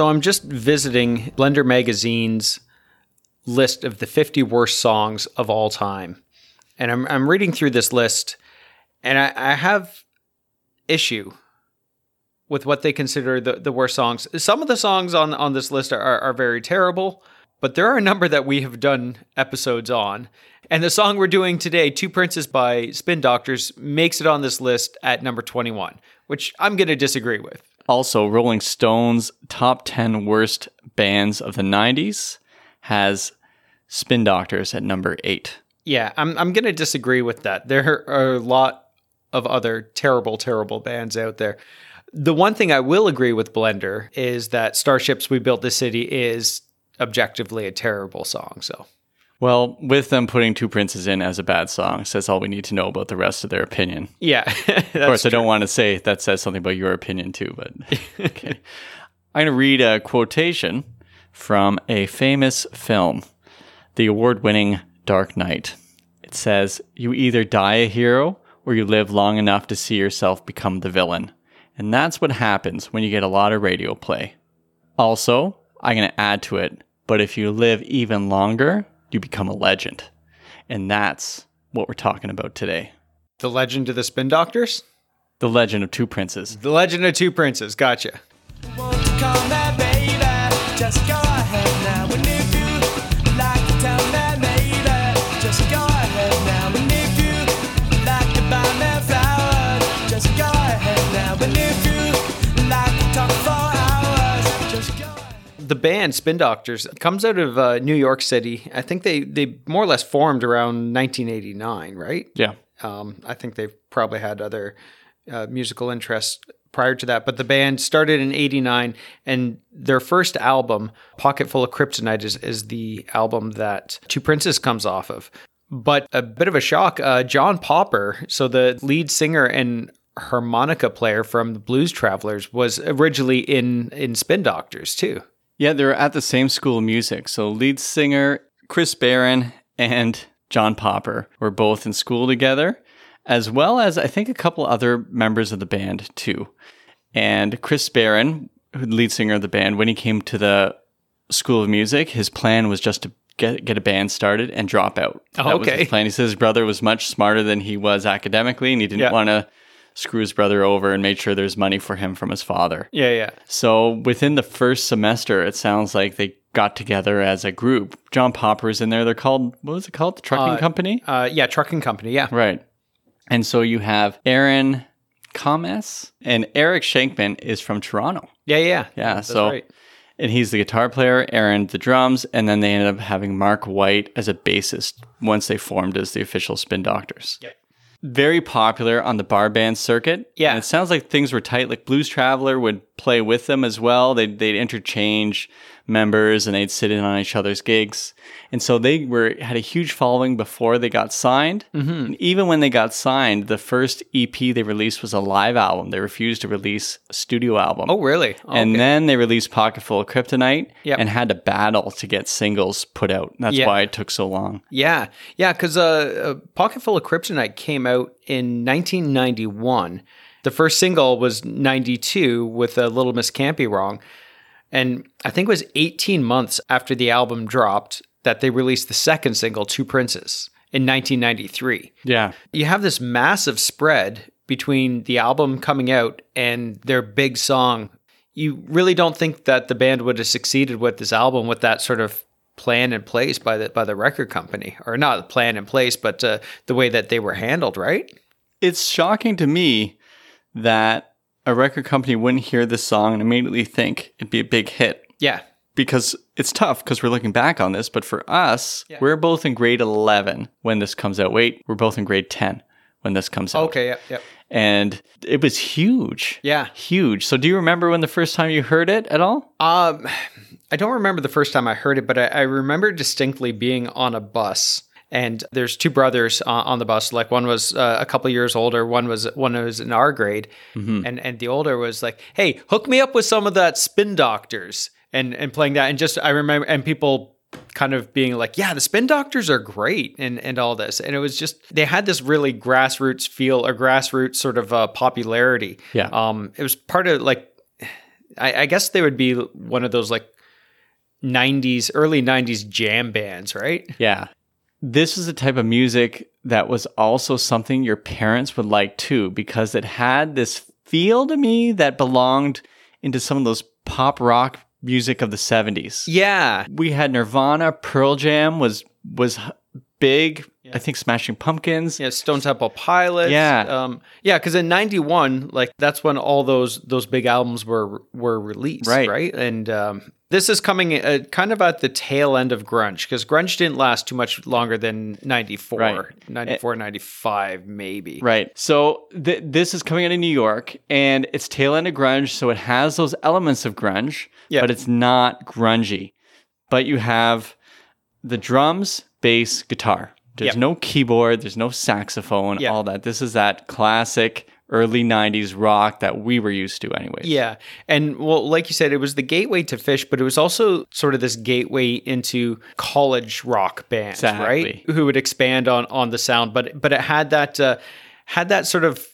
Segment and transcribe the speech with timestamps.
[0.00, 2.60] So I'm just visiting Blender Magazine's
[3.44, 6.22] list of the 50 worst songs of all time.
[6.78, 8.38] And I'm, I'm reading through this list,
[9.02, 10.04] and I, I have
[10.88, 11.34] issue
[12.48, 14.26] with what they consider the, the worst songs.
[14.42, 17.22] Some of the songs on, on this list are, are very terrible,
[17.60, 20.30] but there are a number that we have done episodes on.
[20.70, 24.62] And the song we're doing today, Two Princes by Spin Doctors, makes it on this
[24.62, 27.69] list at number 21, which I'm going to disagree with.
[27.90, 32.38] Also, Rolling Stone's top 10 worst bands of the 90s
[32.82, 33.32] has
[33.88, 35.58] Spin Doctors at number 8.
[35.84, 37.66] Yeah, I'm, I'm going to disagree with that.
[37.66, 38.90] There are a lot
[39.32, 41.58] of other terrible, terrible bands out there.
[42.12, 46.02] The one thing I will agree with Blender is that Starships We Built the City
[46.02, 46.62] is
[47.00, 48.58] objectively a terrible song.
[48.60, 48.86] So,
[49.40, 52.64] Well, with them putting Two Princes in as a bad song says all we need
[52.64, 54.08] to know about the rest of their opinion.
[54.20, 54.44] yeah.
[54.94, 57.72] Of course, I don't want to say that says something about your opinion too, but
[58.20, 58.60] okay.
[59.34, 60.84] I'm going to read a quotation
[61.32, 63.22] from a famous film,
[63.94, 65.74] the award winning Dark Knight.
[66.22, 70.44] It says, You either die a hero or you live long enough to see yourself
[70.44, 71.32] become the villain.
[71.78, 74.34] And that's what happens when you get a lot of radio play.
[74.98, 79.48] Also, I'm going to add to it, but if you live even longer, you become
[79.48, 80.04] a legend.
[80.68, 82.92] And that's what we're talking about today.
[83.38, 84.84] The Legend of the Spin Doctors?
[85.38, 86.56] The Legend of Two Princes.
[86.58, 87.74] The Legend of Two Princes.
[87.74, 88.20] Gotcha.
[105.70, 108.68] The band Spin Doctors comes out of uh, New York City.
[108.74, 112.26] I think they, they more or less formed around 1989, right?
[112.34, 112.54] Yeah.
[112.82, 114.74] Um, I think they've probably had other
[115.30, 116.40] uh, musical interests
[116.72, 121.62] prior to that, but the band started in '89, and their first album, "Pocket Full
[121.62, 125.30] of Kryptonite," is, is the album that Two Princes comes off of.
[125.70, 130.90] But a bit of a shock, uh, John Popper, so the lead singer and harmonica
[130.90, 135.22] player from the Blues Travelers, was originally in in Spin Doctors too.
[135.60, 137.28] Yeah, they're at the same school of music.
[137.28, 142.80] So lead singer Chris Barron and John Popper were both in school together,
[143.26, 146.48] as well as I think a couple other members of the band too.
[147.12, 150.76] And Chris Barron, who lead singer of the band, when he came to the
[151.30, 154.98] school of music, his plan was just to get get a band started and drop
[154.98, 155.22] out.
[155.36, 155.80] Oh, That was okay.
[155.80, 156.06] his plan.
[156.06, 159.12] He said his brother was much smarter than he was academically, and he didn't Yeah.
[159.12, 159.46] want to
[160.00, 162.88] screw his brother over and made sure there's money for him from his father.
[162.92, 163.30] Yeah, yeah.
[163.46, 167.98] So within the first semester, it sounds like they got together as a group.
[168.10, 169.04] John Popper's in there.
[169.04, 170.16] They're called what was it called?
[170.18, 172.10] The trucking Uh, company, Uh, yeah, trucking company.
[172.12, 172.28] Yeah.
[172.32, 172.62] right?
[173.28, 174.84] And so you have Aaron
[175.34, 178.28] Comess and Eric Schenkman is from Toronto.
[178.46, 178.86] Yeah, yeah.
[178.96, 179.64] Yeah, That's so right.
[180.18, 183.66] and he's the guitar player, Aaron the drums, and then they ended up having Mark
[183.66, 187.38] White as a bassist once they formed as the official Spin Doctors.
[187.40, 187.50] Yeah.
[188.02, 190.30] Very popular on the bar band circuit.
[190.36, 190.50] Yeah.
[190.50, 191.68] And it sounds like things were tight.
[191.68, 194.14] Like Blues Traveler would play with them as well.
[194.14, 195.48] They'd, they'd interchange
[195.86, 198.14] members and they'd sit in on each other's gigs.
[198.52, 201.64] And so they were had a huge following before they got signed.
[201.74, 202.14] Mm-hmm.
[202.20, 205.90] Even when they got signed, the first EP they released was a live album.
[205.90, 207.90] They refused to release a studio album.
[207.90, 208.36] Oh, really?
[208.44, 208.78] Oh, And okay.
[208.78, 210.98] then they released Pocketful of Kryptonite Yep.
[211.00, 213.34] and had to battle to get singles put out.
[213.40, 213.66] That's Yeah.
[213.66, 214.62] why it took so long.
[214.70, 220.02] Yeah, yeah, because uh, uh, Pocket Full of Kryptonite came out in 1991.
[220.42, 224.00] The first single was 92 with a Little Miss Can't Be Wrong.
[224.72, 228.94] And I think it was 18 months after the album dropped that they released the
[228.94, 231.92] second single, Two Princes, in 1993.
[232.04, 232.32] Yeah.
[232.52, 237.90] You have this massive spread between the album coming out and their big song.
[238.34, 241.80] You really don't think that the band would have succeeded with this album with that
[241.80, 242.24] sort of
[242.56, 246.22] plan in place by the by the record company, or not plan in place, but
[246.22, 248.12] uh, the way that they were handled, right?
[248.60, 249.98] It's shocking to me
[250.54, 251.14] that
[251.46, 255.02] a record company wouldn't hear this song and immediately think it'd be a big hit.
[255.18, 255.40] Yeah,
[255.74, 258.98] Because it's tough because we're looking back on this, but for us, Yeah.
[259.00, 261.32] we're both in grade 11 when this comes out.
[261.32, 262.62] Wait, we're both in grade 10
[263.02, 263.64] when this comes out.
[263.64, 264.18] okay, yeah, yeah,
[264.50, 266.40] And it was huge.
[266.42, 266.66] yeah.
[266.74, 267.24] Huge.
[267.26, 269.54] So do you remember when the first time you heard it at all?
[269.60, 270.06] Um,
[270.72, 273.88] I don't remember the first time I heard it, but I, I remember distinctly being
[273.88, 274.82] on a bus.
[275.10, 277.12] And there's two brothers uh, on the bus.
[277.12, 280.48] Like one was uh, a couple years older, one was one was in our grade,
[281.04, 284.14] and and the older was like, "Hey, hook me up with some of that Spin
[284.14, 285.88] Doctors," and and playing that.
[285.88, 287.36] And just I remember, and people
[287.74, 291.00] kind of being like, "Yeah, the Spin Doctors are great," and and all this.
[291.00, 294.86] And it was just they had this really grassroots feel or grassroots sort of uh,
[294.88, 295.80] popularity.
[295.92, 296.08] Yeah.
[296.12, 297.50] Um, it was part of like
[298.38, 300.26] I, I guess they would be one of those like
[301.22, 303.88] 90s, early 90s jam bands, right?
[303.98, 304.28] Yeah.
[304.82, 309.30] This is a type of music that was also something your parents would like too,
[309.30, 312.62] because it had this feel to me that belonged
[313.02, 316.04] into some of those pop rock music of the 70s.
[316.06, 316.66] Yeah.
[316.70, 318.84] We had Nirvana, Pearl Jam was
[319.14, 319.38] was
[319.98, 320.50] big.
[320.74, 321.98] I think Smashing Pumpkins.
[322.00, 323.30] Yeah, Stone Temple Pilots.
[323.30, 323.60] Yeah.
[323.68, 328.40] um, yeah, because in '91, like that's when all those those big albums were were
[328.40, 329.08] released, Right.
[329.08, 333.02] Right, and um, this is coming uh, kind of at the tail end of grunge
[333.02, 336.04] because grunge didn't last too much longer than '94, Right.
[336.28, 338.20] 94, 95, maybe.
[338.22, 338.50] Right.
[338.56, 342.28] So th- this is coming out of New York and it's tail end of grunge.
[342.30, 344.60] So it has those elements of grunge, Yeah.
[344.60, 346.12] but it's not grungy.
[346.70, 347.56] But you have
[348.22, 350.14] the drums, bass, guitar.
[350.36, 350.60] There's Yeah.
[350.60, 352.70] no keyboard, there's no saxophone, Yeah.
[352.72, 353.02] all that.
[353.02, 357.26] This is that classic early 90s rock that we were used to, anyways.
[357.26, 357.56] Yeah.
[357.88, 360.84] And well, like you said, it was the gateway to Phish, but it was also
[360.92, 364.46] sort of this gateway into college rock bands, Exactly.
[364.46, 364.82] right?
[364.94, 367.78] Who would expand on on the sound, but but it had that uh,
[368.26, 369.04] had that sort of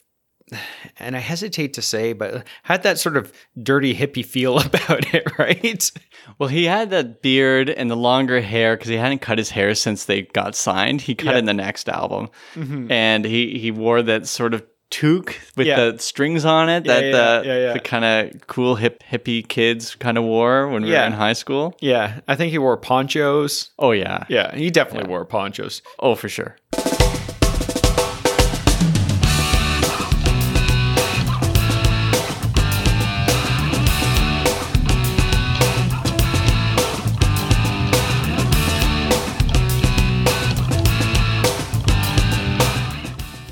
[0.99, 3.33] and I hesitate to say, but had that sort of
[3.63, 5.91] dirty hippie feel about it, right?
[6.39, 9.75] Well, he had that beard and the longer hair because he hadn't cut his hair
[9.75, 11.01] since they got signed.
[11.03, 11.31] He cut Yeah.
[11.33, 11.39] Mm-hmm.
[11.39, 12.29] in the next album,
[12.91, 15.91] and he he wore that sort of toque with Yeah.
[15.91, 17.73] the strings on it that yeah, the yeah, yeah.
[17.73, 21.33] the kind of cool hip hippie kids kind of wore when we were in high
[21.33, 21.75] school.
[21.81, 23.71] Yeah, I think he wore ponchos.
[23.81, 25.83] Oh yeah, Yeah, he definitely wore ponchos.
[25.99, 26.57] oh for sure.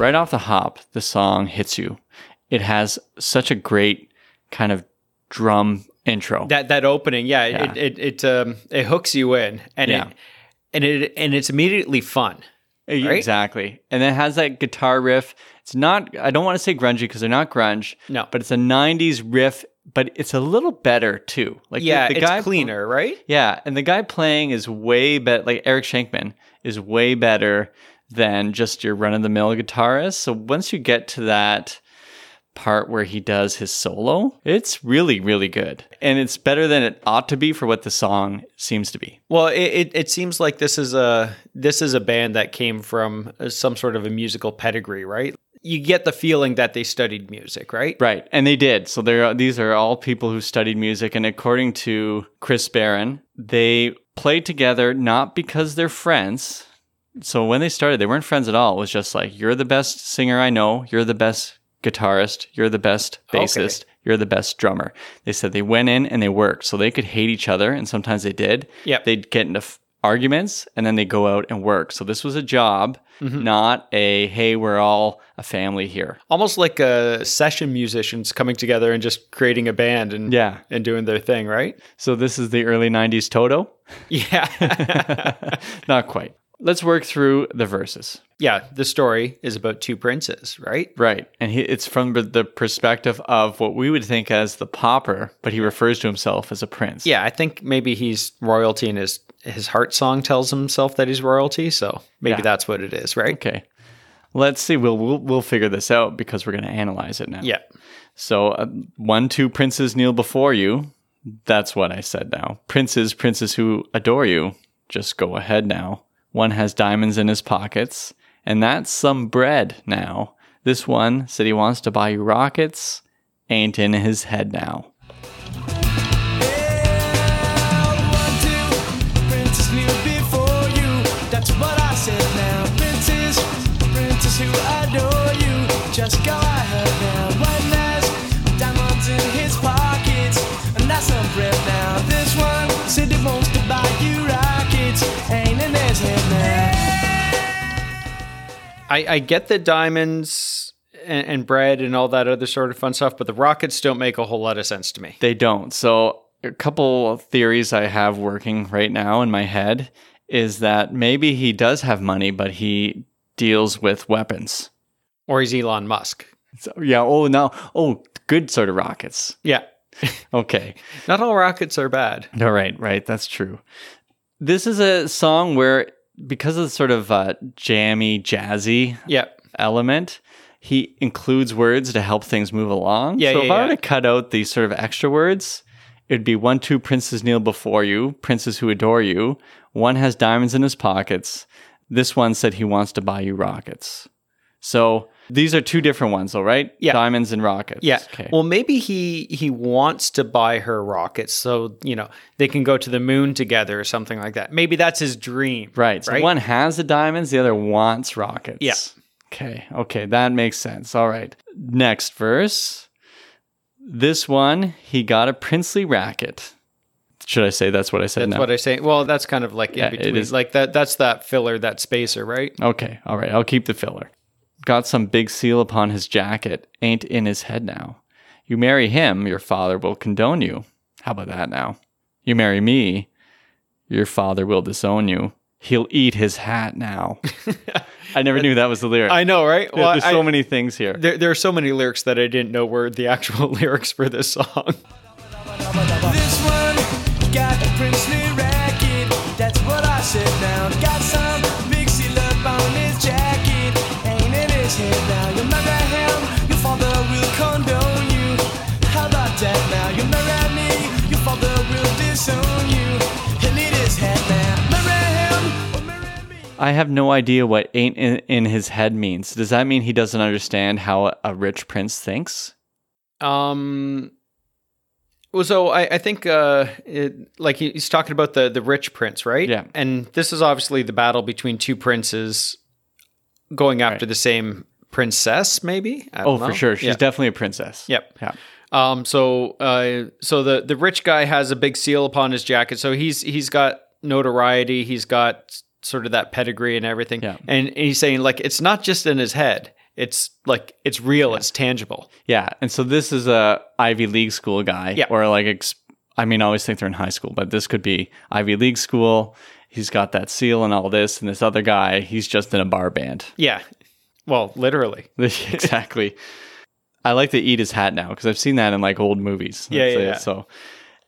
[0.05, 1.99] Right off the hop, the song hits you.
[2.51, 4.12] It has such a great
[4.51, 4.85] kind of
[5.31, 6.47] drum intro.
[6.49, 7.73] That that opening, yeah, Yeah.
[7.73, 10.09] it it it um it hooks you in, and Yeah.
[10.09, 10.15] it
[10.75, 12.37] and it and it's immediately fun.
[12.87, 13.06] Right?
[13.12, 13.81] Exactly.
[13.91, 15.35] And it has that guitar riff.
[15.62, 17.95] It's not, I don't want to say grungy because they're not grunge.
[18.11, 18.29] No.
[18.31, 19.65] But it's a 90s riff,
[19.95, 21.59] but it's a little better too.
[21.71, 23.17] Like Yeah, the, it's guy cleaner, right?
[23.27, 23.61] Yeah.
[23.65, 25.45] And the guy playing is way better.
[25.45, 27.73] Like Eric Schenkman is way better
[28.14, 30.14] than just your run of the mill guitarist.
[30.14, 31.81] So once you get to that
[32.55, 35.84] part where he does his solo, it's really, really good.
[36.00, 39.20] And it's better than it ought to be for what the song seems to be.
[39.28, 42.81] Well, it, it, it seems like this is a this is a band that came
[42.81, 45.34] from uh, some sort of a musical pedigree, right?
[45.62, 47.96] You get the feeling that they studied music, right?
[47.99, 48.87] Right, and they did.
[48.87, 53.94] So they're these are all people who studied music, and according to Chris Barron, they
[54.14, 56.66] played together not because they're friends.
[57.20, 58.76] So when they started, they weren't friends at all.
[58.76, 62.69] It was just like you're the best singer I know, you're the best guitarist, you're
[62.70, 63.44] the best Okay.
[63.44, 64.93] bassist, you're the best drummer.
[65.25, 67.88] They said they went in and they worked, so they could hate each other, and
[67.88, 68.66] sometimes they did.
[68.84, 69.05] Yep.
[69.05, 71.93] They'd get into f- arguments, and then they go out and work.
[71.93, 73.43] So this was a job, mm-hmm.
[73.43, 76.19] not a hey, we're all a family here.
[76.31, 80.59] Almost like a session musicians coming together and just creating a band and Yeah.
[80.71, 81.78] and doing their thing, right?
[81.97, 83.71] So this is the early 90s Toto?
[84.09, 84.47] Yeah.
[85.88, 86.35] Not quite.
[86.61, 88.20] Let's work through the verses.
[88.38, 90.90] yeah, the story is about two princes, right?
[90.96, 91.28] Right.
[91.40, 95.52] And he, it's from the- perspective of what we would think as the pauper, but
[95.52, 97.06] he refers to himself as a prince.
[97.06, 101.20] Yeah, I think maybe he's royalty and his his heart song tells himself that he's
[101.20, 102.42] royalty, so maybe Yeah.
[102.42, 103.34] that's what it is, right?
[103.34, 103.64] Okay.
[104.32, 104.76] Let's see.
[104.78, 107.40] We'll, we'll, we'll figure this out because we're going to analyze it now.
[107.42, 107.58] Yeah.
[108.14, 110.92] So, uh, one, two princes kneel before you.
[111.44, 112.58] That's what I said now.
[112.68, 114.54] Princes, princes who adore you.
[114.88, 116.03] Just go ahead now.
[116.35, 118.12] One has diamonds in his pockets,
[118.45, 120.35] and that's some bread now.
[120.64, 123.03] This one said he wants to buy you rockets,
[123.49, 124.91] ain't in his head now.
[131.31, 132.67] That's what I said now.
[132.79, 133.38] Princes,
[133.93, 134.50] princes who
[134.83, 135.93] adore you.
[135.93, 136.53] Just go
[148.88, 150.73] I, I get the diamonds
[151.05, 153.99] and, and bread and all that other sort of fun stuff, but the rockets don't
[153.99, 155.17] make a whole lot of sense to me.
[155.21, 155.73] They don't.
[155.73, 159.91] So, a couple of theories I have working right now in my head
[160.29, 163.05] is that maybe he does have money, but he
[163.37, 164.69] deals with weapons.
[165.26, 166.26] Or he's Elon Musk.
[166.59, 167.00] So, yeah.
[167.00, 169.37] Oh, now, oh, good sort of rockets.
[169.43, 169.62] Yeah.
[170.35, 170.75] Okay.
[171.07, 172.26] Not all rockets are bad.
[172.35, 173.07] No, right, Right.
[173.07, 173.61] That's true.
[174.41, 175.93] This is a song where,
[176.26, 179.26] because of the sort of uh, jammy, jazzy Yeah.
[179.59, 180.21] element,
[180.61, 183.18] he includes words to help things move along.
[183.18, 183.76] Yeah, so yeah, if I were yeah.
[183.76, 185.62] to cut out these sort of extra words,
[186.09, 189.37] it'd be one, two princes kneel before you, princes who adore you.
[189.73, 191.47] One has diamonds in his pockets.
[191.90, 194.09] This one said he wants to buy you rockets.
[194.61, 196.73] So these are two different ones, though, right?
[196.78, 196.93] Yeah.
[196.93, 197.81] Diamonds and rockets.
[197.83, 198.00] Yeah.
[198.12, 198.28] Okay.
[198.33, 202.76] Well, maybe he he wants to buy her rockets so you know they can go
[202.78, 204.52] to the moon together or something like that.
[204.52, 205.71] Maybe that's his dream.
[205.76, 206.04] Right.
[206.04, 206.23] So Right?
[206.23, 208.59] one has the diamonds, the other wants rockets.
[208.61, 208.75] Yeah.
[209.33, 209.64] Okay.
[209.73, 210.07] Okay.
[210.07, 210.95] That makes sense.
[210.95, 211.35] All right.
[211.57, 212.88] Next verse.
[213.87, 216.54] This one, he got a princely racket.
[217.26, 218.38] Should I say that's what I said That's now?
[218.40, 218.81] what I say.
[218.81, 220.16] Well, that's kind of like in Yeah, it between.
[220.16, 220.31] is.
[220.33, 220.73] Like that.
[220.73, 222.52] That's that filler, that spacer, right?
[222.61, 222.99] okay.
[223.07, 223.31] All right.
[223.31, 224.11] I'll keep the filler.
[224.64, 226.68] Got some big seal upon his jacket.
[226.80, 227.97] Ain't in his head now.
[228.47, 230.64] You marry him, your father will condone you.
[231.02, 231.76] How about that now?
[232.25, 233.09] You marry me,
[233.88, 235.33] your father will disown you.
[235.59, 237.21] He'll eat his hat now.
[238.14, 239.11] I never knew that was the lyric.
[239.12, 239.71] I know, right?
[239.75, 240.92] There- There's so I- many things here.
[240.94, 244.09] There, there are so many lyrics that I didn't know were the actual lyrics for
[244.11, 244.47] this song.
[244.66, 246.76] This one
[247.33, 249.09] got a princely racket.
[249.38, 250.68] That's what I said now.
[250.80, 251.42] Got some
[266.58, 269.34] I have no idea what ain't in, in his head means.
[269.34, 272.54] Does that mean he doesn't understand how a rich prince thinks?
[273.20, 274.12] Um.
[275.32, 279.26] Well, so I, I think, uh, it, like he's talking about the the rich prince,
[279.26, 279.49] right?
[279.49, 279.64] Yeah.
[279.75, 282.56] And this is obviously the battle between two princes
[283.52, 284.08] going after Right.
[284.08, 286.08] the same princess, maybe.
[286.12, 286.54] I Oh, don't for know.
[286.54, 286.76] sure.
[286.76, 286.92] She's Yeah.
[286.94, 287.84] definitely a princess.
[287.88, 288.18] Yep.
[288.23, 288.32] Yeah.
[288.70, 289.04] Um.
[289.04, 292.92] So, uh, so the the rich guy has a big seal upon his jacket, so
[292.92, 294.84] he's he's got notoriety.
[294.84, 297.23] He's got sort of that pedigree and everything.
[297.23, 297.37] Yeah.
[297.47, 299.73] And he's saying like it's not just in his head.
[299.97, 301.35] It's like it's real.
[301.35, 302.11] It's tangible.
[302.26, 302.49] Yeah.
[302.61, 304.91] And so this is a Ivy League school guy.
[304.97, 305.07] Yeah.
[305.09, 305.76] Or like, ex-
[306.17, 308.79] I mean, I always think they're in high school, but this could be Ivy League
[308.79, 309.37] school.
[309.69, 311.21] He's got that seal and all this.
[311.21, 313.25] And this other guy, he's just in a bar band.
[313.37, 313.61] Yeah.
[314.26, 315.07] Well, literally.
[315.19, 316.17] exactly.
[317.05, 319.69] I like to eat his hat now because I've seen that in like old movies.
[319.71, 320.17] Yeah, yeah, yeah.
[320.17, 320.47] So,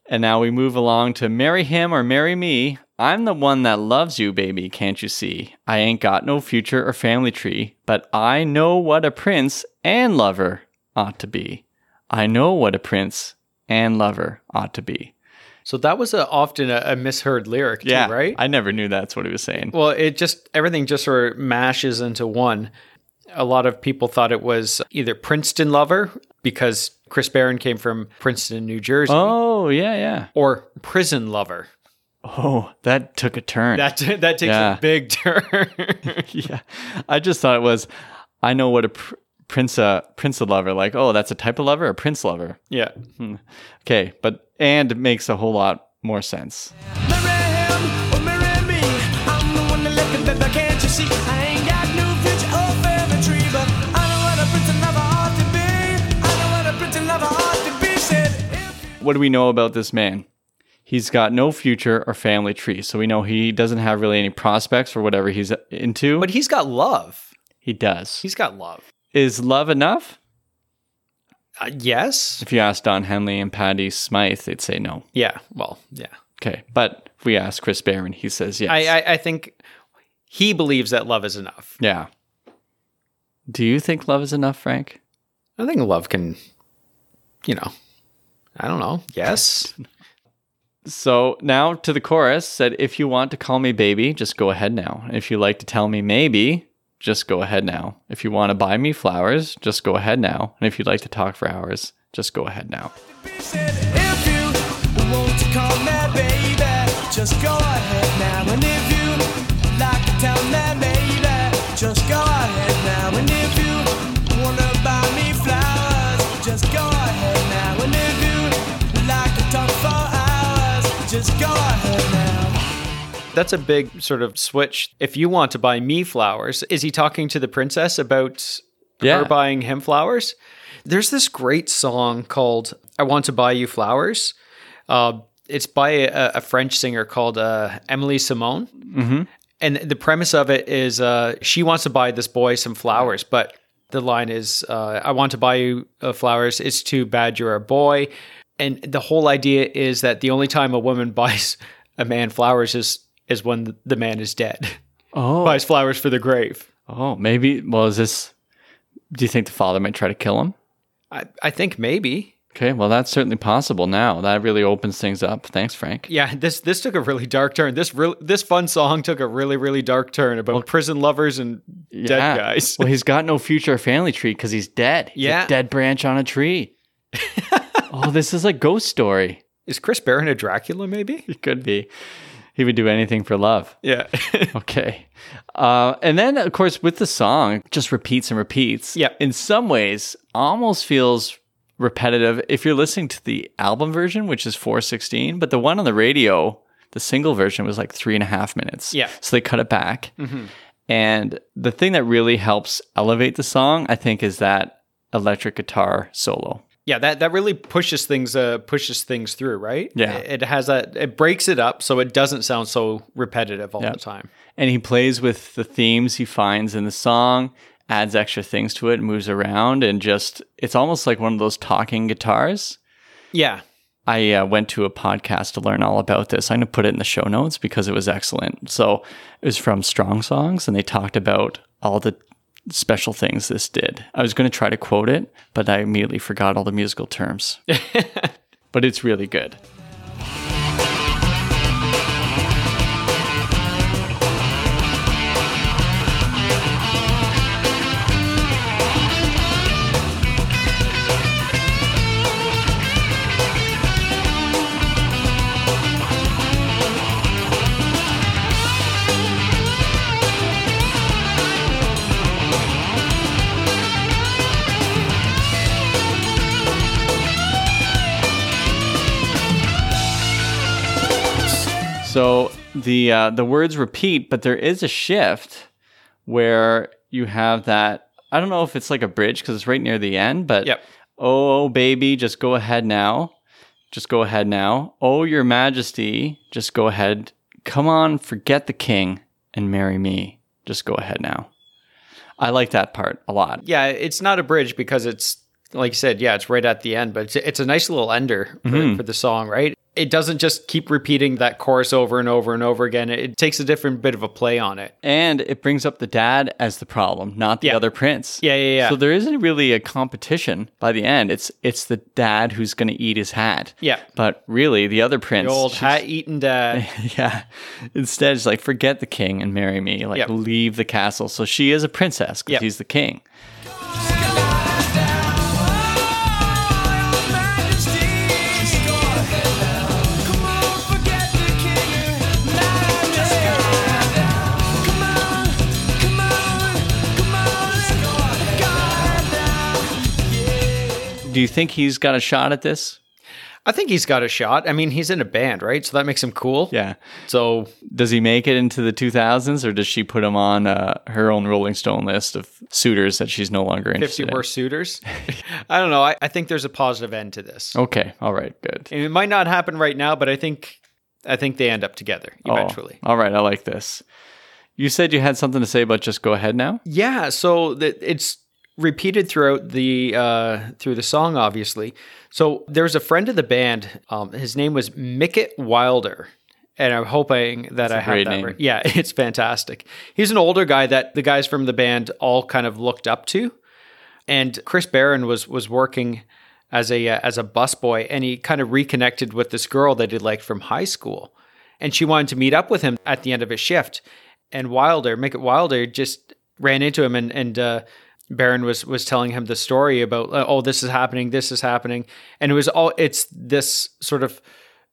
[0.08, 2.78] and now we move along to marry him or marry me.
[2.98, 4.70] I'm the one that loves you, baby.
[4.70, 5.54] Can't you see?
[5.66, 10.16] I ain't got no future or family tree, but I know what a prince and
[10.16, 10.62] lover
[10.94, 11.66] ought to be.
[12.10, 13.34] I know what a prince
[13.68, 15.14] and lover ought to be.
[15.62, 18.34] So that was a, often a, a misheard lyric, too, Yeah, right?
[18.38, 19.72] I never knew that's what he was saying.
[19.74, 22.70] well, it just everything just sort of mashes into one.
[23.34, 26.12] A lot of people thought it was either Princeton lover
[26.42, 30.26] because Chris Barron came from Princeton, New Jersey, oh yeah, yeah.
[30.34, 31.66] or prison lover.
[32.28, 33.76] Oh, that took a turn.
[33.78, 34.76] That that takes Yeah.
[34.76, 35.44] a big turn.
[36.30, 36.60] yeah,
[37.08, 37.86] I just thought it was.
[38.42, 39.14] I know what a pr-
[39.48, 40.94] prince a prince lover like.
[40.94, 42.58] Oh, that's a type of lover, a prince lover.
[42.68, 42.90] yeah.
[43.16, 43.36] Hmm.
[43.82, 46.72] Okay, but and makes a whole lot more sense.
[47.08, 48.80] Marry him or marry me.
[49.26, 51.06] I'm the one that let the baby, can't you see?
[51.10, 54.80] I ain't got no future or family tree, but I know what a prince and
[54.80, 55.68] lover ought to be.
[56.26, 57.96] I know what a prince and lover ought to be.
[57.98, 60.24] Said if you What do we know about this man?
[60.88, 64.30] He's got no future or family tree, so we know he doesn't have really any
[64.30, 66.20] prospects for whatever he's into.
[66.20, 67.32] But he's got love.
[67.58, 68.20] he does.
[68.20, 68.92] He's got love.
[69.12, 70.20] Is love enough?
[71.60, 72.40] Uh, yes.
[72.40, 75.02] If you ask Don Henley and Patty Smyth, they'd say no.
[75.12, 75.38] Yeah.
[75.52, 76.06] Well, yeah.
[76.40, 78.70] Okay, but if we ask Chris Barron, he says yes.
[78.70, 79.54] I, I I think
[80.26, 81.76] he believes that love is enough.
[81.80, 82.06] yeah.
[83.50, 85.00] Do you think love is enough, Frank?
[85.58, 86.36] I think love can,
[87.46, 87.72] you know,
[88.56, 89.02] I don't know.
[89.14, 89.72] Yes.
[90.86, 94.50] So now to the chorus said, if you want to call me baby, just go
[94.50, 95.06] ahead now.
[95.12, 96.68] If you like to tell me maybe,
[97.00, 97.96] just go ahead now.
[98.08, 100.54] If you want to buy me flowers, just go ahead now.
[100.60, 102.92] And if you'd like to talk for hours, just go ahead now.
[107.16, 108.52] just go ahead now.
[108.52, 110.75] And if you like to tell
[123.34, 124.94] That's a big sort of switch.
[124.98, 128.60] If you want to buy me flowers, is he talking to the princess about
[129.02, 129.18] Yeah.
[129.18, 130.34] her buying him flowers?
[130.84, 134.32] There's this great song called I Want to Buy You Flowers.
[134.88, 135.18] Uh,
[135.48, 138.68] it's by a, a French singer called uh, Emily Simone.
[138.68, 139.22] Mm-hmm.
[139.60, 143.22] And the premise of it is uh, she wants to buy this boy some flowers,
[143.22, 143.54] but
[143.90, 146.58] the line is, uh, I want to buy you uh, flowers.
[146.60, 148.08] It's too bad you're a boy.
[148.58, 151.56] And the whole idea is that the only time a woman buys
[151.98, 154.66] a man flowers is is when the man is dead.
[155.12, 156.70] Oh, buys flowers for the grave.
[156.88, 157.60] oh, maybe.
[157.60, 158.34] Well, is this
[159.12, 160.54] Do you think the father might try to kill him?
[161.10, 162.34] I, I think maybe.
[162.54, 164.20] Okay, well, that's certainly possible now.
[164.22, 165.44] That really opens things up.
[165.46, 166.06] Thanks, Frank.
[166.08, 167.74] Yeah, this this took a really dark turn.
[167.74, 171.60] This real this fun song took a really really dark turn about prison lovers and
[171.92, 172.76] dead guys.
[172.78, 175.10] well, he's got no future family tree because he's dead.
[175.10, 175.46] He's a Yeah.
[175.46, 176.74] dead branch on a tree.
[178.04, 179.42] oh, this is a ghost story.
[179.66, 180.86] Is Chris Barron a Dracula?
[180.86, 181.24] Maybe.
[181.26, 181.88] It could be.
[182.54, 183.76] He would do anything for love.
[183.82, 184.06] Yeah.
[184.54, 185.06] Okay.
[185.54, 188.96] Uh, and then, of course, with the song, just repeats and repeats.
[188.96, 189.08] Yeah.
[189.20, 191.38] In some ways, almost feels
[191.78, 195.84] repetitive if you're listening to the album version, which is 416, but the one on
[195.84, 196.58] the radio,
[196.92, 198.94] the single version, was like three and a half minutes.
[198.94, 199.08] Yeah.
[199.20, 200.12] So they cut it back.
[200.88, 206.08] And the thing that really helps elevate the song, I think, is that electric guitar
[206.12, 206.62] solo.
[206.86, 209.92] Yeah, that that really pushes things uh pushes things through, right?
[209.94, 210.14] Yeah.
[210.18, 213.82] It, it has that it breaks it up so it doesn't sound so repetitive all
[213.82, 213.92] Yeah.
[213.92, 214.30] the time.
[214.56, 217.50] and he plays with the themes he finds in the song
[217.88, 221.56] adds extra things to it moves around and just it's almost like one of those
[221.58, 222.78] talking guitars
[223.32, 223.60] Yeah.
[224.08, 226.84] i uh, went to a podcast to learn all about this i'm going to put
[226.86, 229.04] it in the show notes because it was excellent so
[229.42, 232.16] it was from strong songs and they talked about all the
[232.70, 234.04] special things this did.
[234.14, 237.06] I was going to try to quote it but i immediately forgot all the musical
[237.06, 237.58] terms.
[238.72, 239.56] But it's really good
[272.16, 275.68] So the uh, the words repeat, but there is a shift
[276.24, 278.08] where you have that.
[278.32, 280.66] I don't know if it's like a bridge because it's right near the end, but
[280.66, 280.82] Yep.
[281.18, 283.34] oh baby, just go ahead now,
[283.90, 284.94] just go ahead now.
[285.02, 287.32] Oh your Majesty, just go ahead.
[287.64, 289.20] Come on, forget the king
[289.52, 290.40] and marry me.
[290.64, 291.50] Just go ahead now.
[292.38, 293.68] I like that part a lot.
[293.68, 295.36] Yeah, it's not a bridge because it's
[295.74, 298.10] like you said, yeah, it's right at the end, but it's, it's a nice little
[298.10, 299.76] ender for, for the song, right?
[299.96, 303.08] It doesn't just keep repeating that chorus over and over and over again.
[303.10, 304.94] It takes a different bit of a play on it.
[305.02, 307.76] And it brings up the dad as the problem, not the Yeah.
[307.76, 308.38] other prince.
[308.42, 308.88] Yeah, yeah, yeah.
[308.90, 311.30] So there isn't really a competition by the end.
[311.30, 313.74] It's it's the dad who's going to eat his hat.
[313.80, 314.00] Yeah.
[314.14, 316.88] But really, the other prince, The old hat eating dad.
[317.18, 317.44] yeah.
[317.94, 320.06] Instead, it's like forget the king and marry me.
[320.06, 320.28] Like Yep.
[320.30, 321.28] leave the castle.
[321.28, 322.62] So she is a princess because Yep.
[322.62, 323.20] he's the king.
[341.36, 342.98] Do you think he's got a shot at this?
[343.66, 344.66] I think he's got a shot.
[344.66, 345.84] I mean, he's in a band, right?
[345.84, 346.70] So that makes him cool.
[346.72, 346.94] Yeah.
[347.26, 350.98] So Does he make it into the 2000s, or does she put him on uh,
[351.08, 354.52] her own Rolling Stone list of suitors that she's no longer interested 50 interested worst
[354.54, 355.00] suitors.
[355.68, 356.02] I don't know.
[356.02, 357.76] I, I think there's a positive end to this.
[357.76, 358.88] Okay, all right, good.
[358.90, 360.80] And it might not happen right now, but I think
[361.26, 362.98] I think they end up together Oh, eventually.
[363.02, 364.02] all right, I like this.
[364.74, 366.80] You said you had something to say about just go ahead now.
[366.86, 368.38] Yeah, so that it's
[368.76, 371.94] repeated throughout the uh, through the song, obviously.
[372.30, 374.00] So there's a friend of the band.
[374.10, 376.28] Um, his name was Mickett Wilder,
[376.76, 378.44] and I'm hoping that I have that name.
[378.44, 378.60] right.
[378.60, 379.86] Yeah, it's fantastic.
[380.14, 383.26] He's an older guy that the guys from the band all kind of looked up
[383.26, 383.52] to,
[384.28, 386.22] and Chris Barron was was working
[386.70, 390.12] as a uh, as a busboy, and he kind of reconnected with this girl that
[390.12, 391.34] he liked from high school,
[391.80, 394.02] and she wanted to meet up with him at the end of his shift,
[394.52, 397.80] and Wilder, Mickett Wilder, just ran into him, and and uh,
[398.30, 401.60] Barron was was telling him the story about uh, oh this is happening, this is
[401.60, 402.04] happening,
[402.40, 404.40] and it was all it's this sort of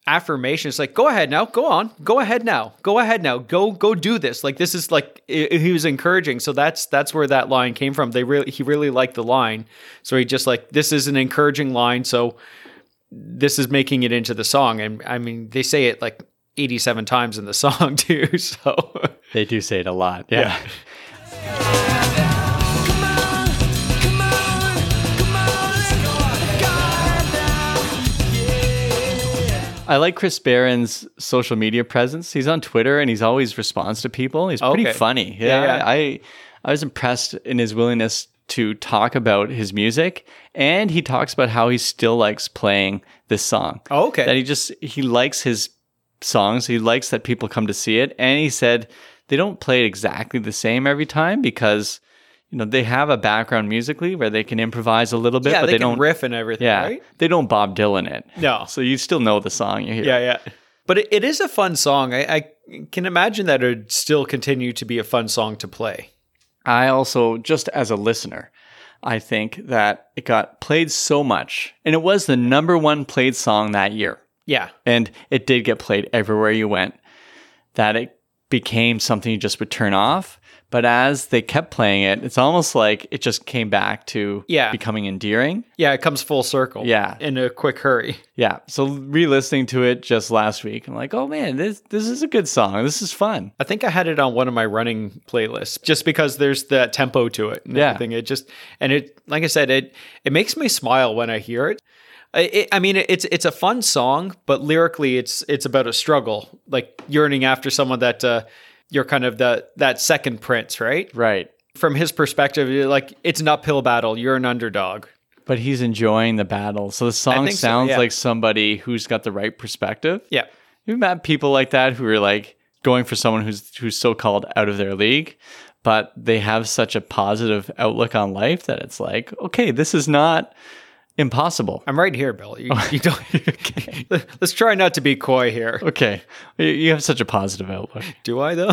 [0.06, 0.68] affirmation.
[0.68, 3.94] It's like go ahead now, go on, go ahead now, go ahead now, go go
[3.94, 4.44] do this.
[4.44, 6.38] Like this is like i he was encouraging.
[6.40, 8.12] So that's that's where that line came from.
[8.12, 9.66] They really he really liked the line,
[10.02, 12.04] so he just like this is an encouraging line.
[12.04, 12.36] So
[13.10, 16.22] this is making it into the song, and I mean they say it like.
[16.56, 18.76] 87 times in the song too so
[19.32, 20.26] They do say it a lot.
[20.28, 20.56] Yeah.
[29.86, 32.32] I like Chris Barron's social media presence.
[32.32, 34.48] He's on Twitter and he's always responds to people.
[34.48, 34.92] He's pretty Okay.
[34.96, 35.36] funny.
[35.38, 35.82] Yeah, Yeah, yeah.
[35.86, 36.20] I
[36.64, 41.50] I was impressed in his willingness to talk about his music and he talks about
[41.50, 43.80] how he still likes playing this song.
[43.90, 44.24] Oh, okay.
[44.24, 45.68] That he just he likes his
[46.22, 46.66] songs.
[46.66, 48.88] He likes that people come to see it and he said
[49.28, 52.00] they don't play it exactly the same every time because
[52.50, 55.60] you know, they have a background musically where they can improvise a little bit, yeah,
[55.62, 57.02] but they, they, don't riff and everything, Yeah, right?
[57.18, 58.26] they don't Bob Dylan it.
[58.36, 58.64] No.
[58.68, 60.04] So you still know the song you hear.
[60.04, 60.38] Yeah, yeah.
[60.86, 62.14] But it, it is a fun song.
[62.14, 62.50] I, I
[62.92, 66.10] can imagine that it would still continue to be a fun song to play.
[66.64, 68.50] I also, just as a listener,
[69.02, 73.36] I think that it got played so much, and it was the number one played
[73.36, 74.20] song that year.
[74.46, 74.68] Yeah.
[74.84, 76.94] and it did get played everywhere you went
[77.74, 78.13] that it
[78.58, 80.38] became something you just would turn off
[80.70, 84.70] but as they kept playing it it's almost like it just came back to Yeah.
[84.70, 86.86] becoming endearing Yeah, it comes full circle.
[86.86, 87.16] Yeah.
[87.18, 88.16] In a quick hurry.
[88.36, 92.22] yeah so re-listening to it just last week i'm like oh man this this is
[92.22, 94.64] a good song this is fun I think I had it on one of my
[94.66, 97.88] running playlists just because there's that tempo to it and Yeah.
[97.90, 98.12] everything.
[98.12, 98.48] It just
[98.80, 101.80] and it like I said, it it makes me smile when I hear it.
[102.34, 105.92] I, it, I mean, it's it's a fun song, but lyrically, it's it's about a
[105.92, 108.44] struggle, like yearning after someone that uh,
[108.90, 111.10] you're kind of the that second prince, right?
[111.14, 114.18] right From his perspective, like it's an uphill battle.
[114.18, 115.06] You're an underdog.
[115.46, 117.98] but he's enjoying the battle so the song think so, sounds yeah.
[117.98, 120.46] like somebody who's got the right perspective Yeah,
[120.86, 124.46] You've met people like that who are like going for someone who's who's so called
[124.56, 125.36] out of their league,
[125.82, 130.08] but they have such a positive outlook on life that it's like, okay, this is
[130.08, 130.54] not
[131.16, 131.82] impossible.
[131.86, 132.56] I'm right here, Bill.
[132.58, 134.10] You, you don't.
[134.40, 135.78] Let's try not to be coy here.
[135.82, 136.22] Okay,
[136.58, 138.04] You- have such a positive outlook.
[138.24, 138.72] Do I though?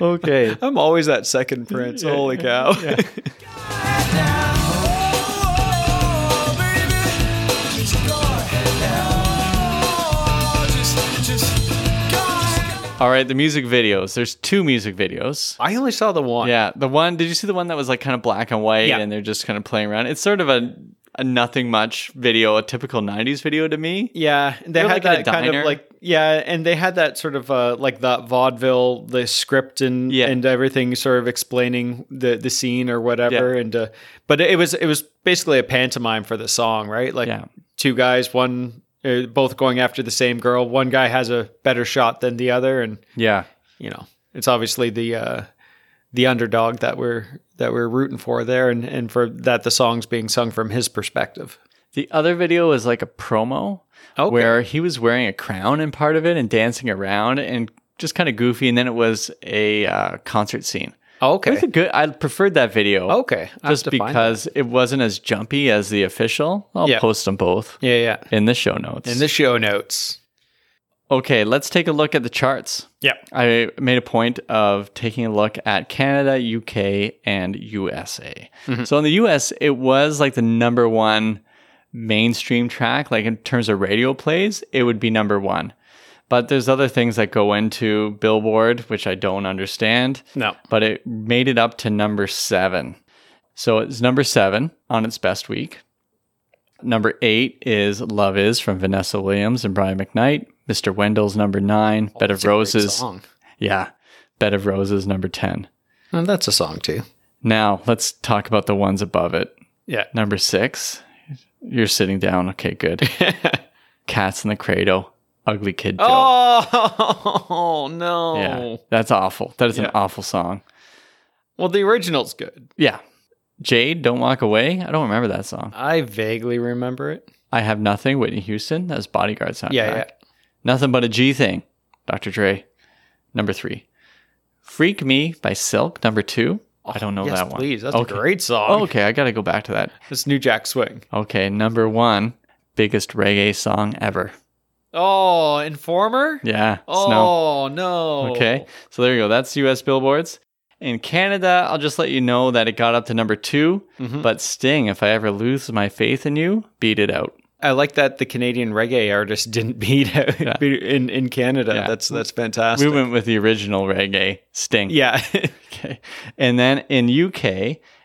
[0.00, 2.02] Okay, I'm always that second prince.
[2.02, 2.72] Holy cow.
[6.58, 6.90] Baby,
[7.80, 10.64] just go ahead now.
[10.68, 11.70] Just, just
[12.12, 13.00] go ahead.
[13.00, 13.26] all right.
[13.26, 14.14] The music videos.
[14.14, 15.56] There's two music videos.
[15.58, 16.48] I only saw the one.
[16.48, 17.16] Yeah, the one.
[17.16, 18.98] Did you see the one that was like kind of black and white, Yeah.
[18.98, 20.06] and they're just kind of playing around?
[20.06, 20.74] It's sort of a,
[21.18, 24.10] a nothing much video, a typical '90s video to me.
[24.14, 27.36] Yeah, they They're had like that kind of like yeah, and they had that sort
[27.36, 30.28] of uh like that vaudeville, the script and Yeah.
[30.28, 33.52] and everything, sort of explaining the the scene or whatever.
[33.54, 33.86] And uh,
[34.26, 37.14] but it was it was basically a pantomime for the song, right?
[37.14, 37.44] Like Yeah.
[37.76, 40.68] two guys, one uh, both going after the same girl.
[40.68, 43.44] One guy has a better shot than the other, and Yeah,
[43.78, 45.42] you know it's obviously the uh,
[46.14, 47.26] the underdog that we're
[47.62, 50.88] that we're rooting for there, and and for that the song's being sung from his
[50.88, 51.58] perspective.
[51.94, 53.80] The other video is like a promo
[54.18, 54.32] Okay.
[54.32, 58.14] where he was wearing a crown in part of it and dancing around and just
[58.14, 58.68] kind of goofy.
[58.68, 60.92] And then it was a uh, concert scene.
[61.20, 61.90] It okay, was a good.
[61.94, 63.08] I preferred that video.
[63.20, 64.08] okay, I just to find that.
[64.08, 66.68] because it wasn't as jumpy as the official.
[66.74, 66.98] I'll Yeah.
[66.98, 68.16] post them both yeah, yeah.
[68.32, 69.10] in the show notes.
[69.10, 70.18] In the show notes.
[71.12, 72.88] Okay, let's take a look at the charts.
[73.00, 73.12] Yeah.
[73.32, 78.50] I made a point of taking a look at Canada, UK, and USA.
[78.66, 78.84] Mm-hmm.
[78.84, 81.40] So in the US, it was like the number one
[81.92, 83.10] mainstream track.
[83.10, 85.74] Like in terms of radio plays, it would be number one.
[86.30, 90.22] But there's other things that go into Billboard, which I don't understand.
[90.34, 90.56] No.
[90.70, 92.96] But it made it up to number seven.
[93.54, 95.80] So it's number seven on its best week.
[96.82, 100.46] Number eight is Love Is from Vanessa Williams and Brian McKnight.
[100.68, 100.94] Mr.
[100.94, 102.10] Wendal's number nine.
[102.14, 102.94] Oh, Bed of That's a great Roses.
[102.94, 103.22] song.
[103.58, 103.90] Yeah.
[104.38, 105.68] Bed of Roses, number 10.
[106.12, 107.02] And that's a song too.
[107.42, 109.56] Now, let's talk about the ones above it.
[109.86, 110.04] Yeah.
[110.14, 111.02] Number six,
[111.60, 112.48] you're sitting down.
[112.50, 113.08] Okay, good.
[114.06, 115.12] Cats in the Cradle,
[115.46, 116.06] Ugly Kid Joe.
[116.08, 118.36] Oh no.
[118.36, 119.54] yeah, that's awful.
[119.58, 120.62] That is an awful song.
[121.56, 122.68] Well, the original's good.
[122.76, 122.98] Yeah.
[123.60, 124.80] Jade, Don't Walk Away.
[124.80, 125.72] I don't remember that song.
[125.76, 127.30] I vaguely remember it.
[127.52, 128.86] I Have Nothing, Whitney Houston.
[128.88, 129.72] That's Bodyguard soundtrack.
[129.72, 130.10] Yeah, yeah.
[130.64, 131.62] Nothing But a G Thing,
[132.06, 132.30] Dr.
[132.30, 132.64] Dre.
[133.34, 133.86] Number three.
[134.60, 136.60] Freak Me by Silk, number two.
[136.84, 137.58] I don't know yes, that one.
[137.60, 137.82] please.
[137.82, 138.14] That's Okay.
[138.14, 138.66] a great song.
[138.68, 139.90] Oh, okay, I got to go back to that.
[140.10, 141.02] It's New Jack Swing.
[141.12, 142.34] Okay, number one,
[142.76, 144.32] biggest reggae song ever.
[144.94, 146.40] Oh, Informer?
[146.44, 146.84] Yeah, Snow.
[146.86, 148.32] Oh, no.
[148.32, 149.28] Okay, so there you go.
[149.28, 150.38] That's US billboards.
[150.80, 154.22] In Canada, I'll just let you know that it got up to number 2 Mm-hmm.
[154.22, 157.34] but Sting, If I Ever Lose My Faith in You, beat it out.
[157.62, 161.74] I like that the Canadian reggae artist didn't beat out beat in in Canada.
[161.74, 161.86] Yeah.
[161.86, 162.88] That's that's fantastic.
[162.88, 164.90] We went with the original reggae, Sting.
[164.90, 165.22] yeah.
[165.74, 166.00] Okay.
[166.38, 167.44] And then in UK,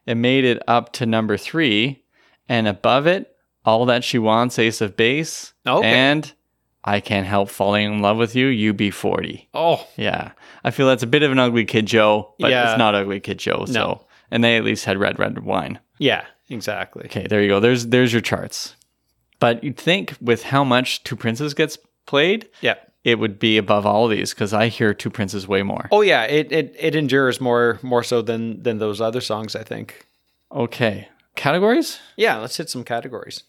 [0.08, 2.02] it made it up to number three.
[2.50, 5.54] And above it, All That She Wants, Ace of Base.
[5.68, 5.86] Okay.
[5.88, 6.32] And
[6.86, 9.48] I Can't Help Falling in Love with You, UB40.
[9.54, 10.32] oh, Yeah.
[10.64, 12.72] I feel that's a bit of an ugly kid Joe, but Yeah.
[12.72, 13.66] it's not ugly kid Joe.
[13.66, 14.08] So No.
[14.32, 15.80] and they at least had red red wine.
[16.00, 17.04] yeah, exactly.
[17.06, 17.60] Okay, there you go.
[17.60, 18.77] There's there's your charts.
[19.40, 22.76] But you'd think with how much Two Princes gets played, Yeah.
[23.04, 25.88] it would be above all these because I hear Two Princes way more.
[25.92, 29.64] Oh yeah, it, it it endures more more so than than those other songs, I
[29.64, 30.06] think.
[30.52, 31.10] Okay.
[31.36, 32.00] Categories?
[32.16, 33.44] Yeah, let's hit some categories.